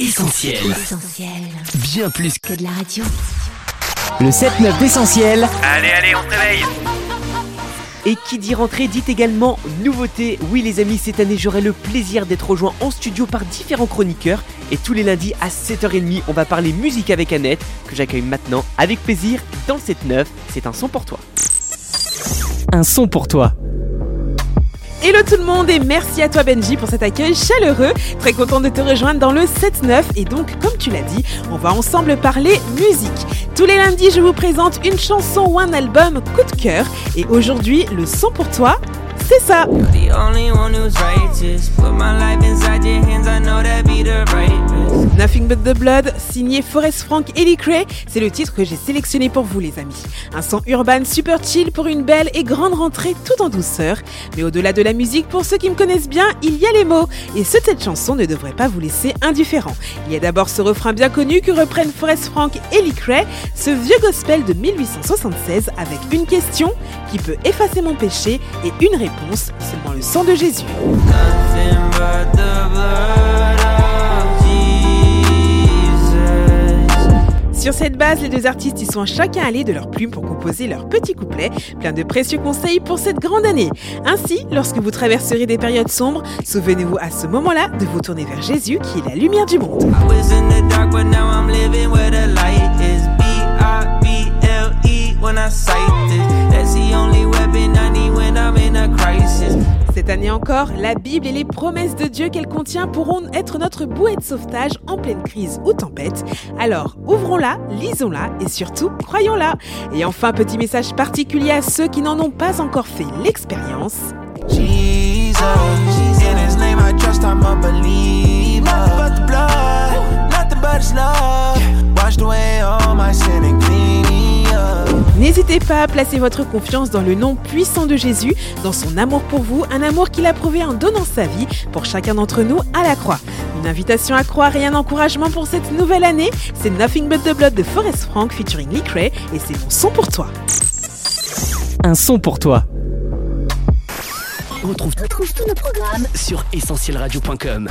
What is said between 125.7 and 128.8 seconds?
à placer votre confiance dans le nom puissant de Jésus, dans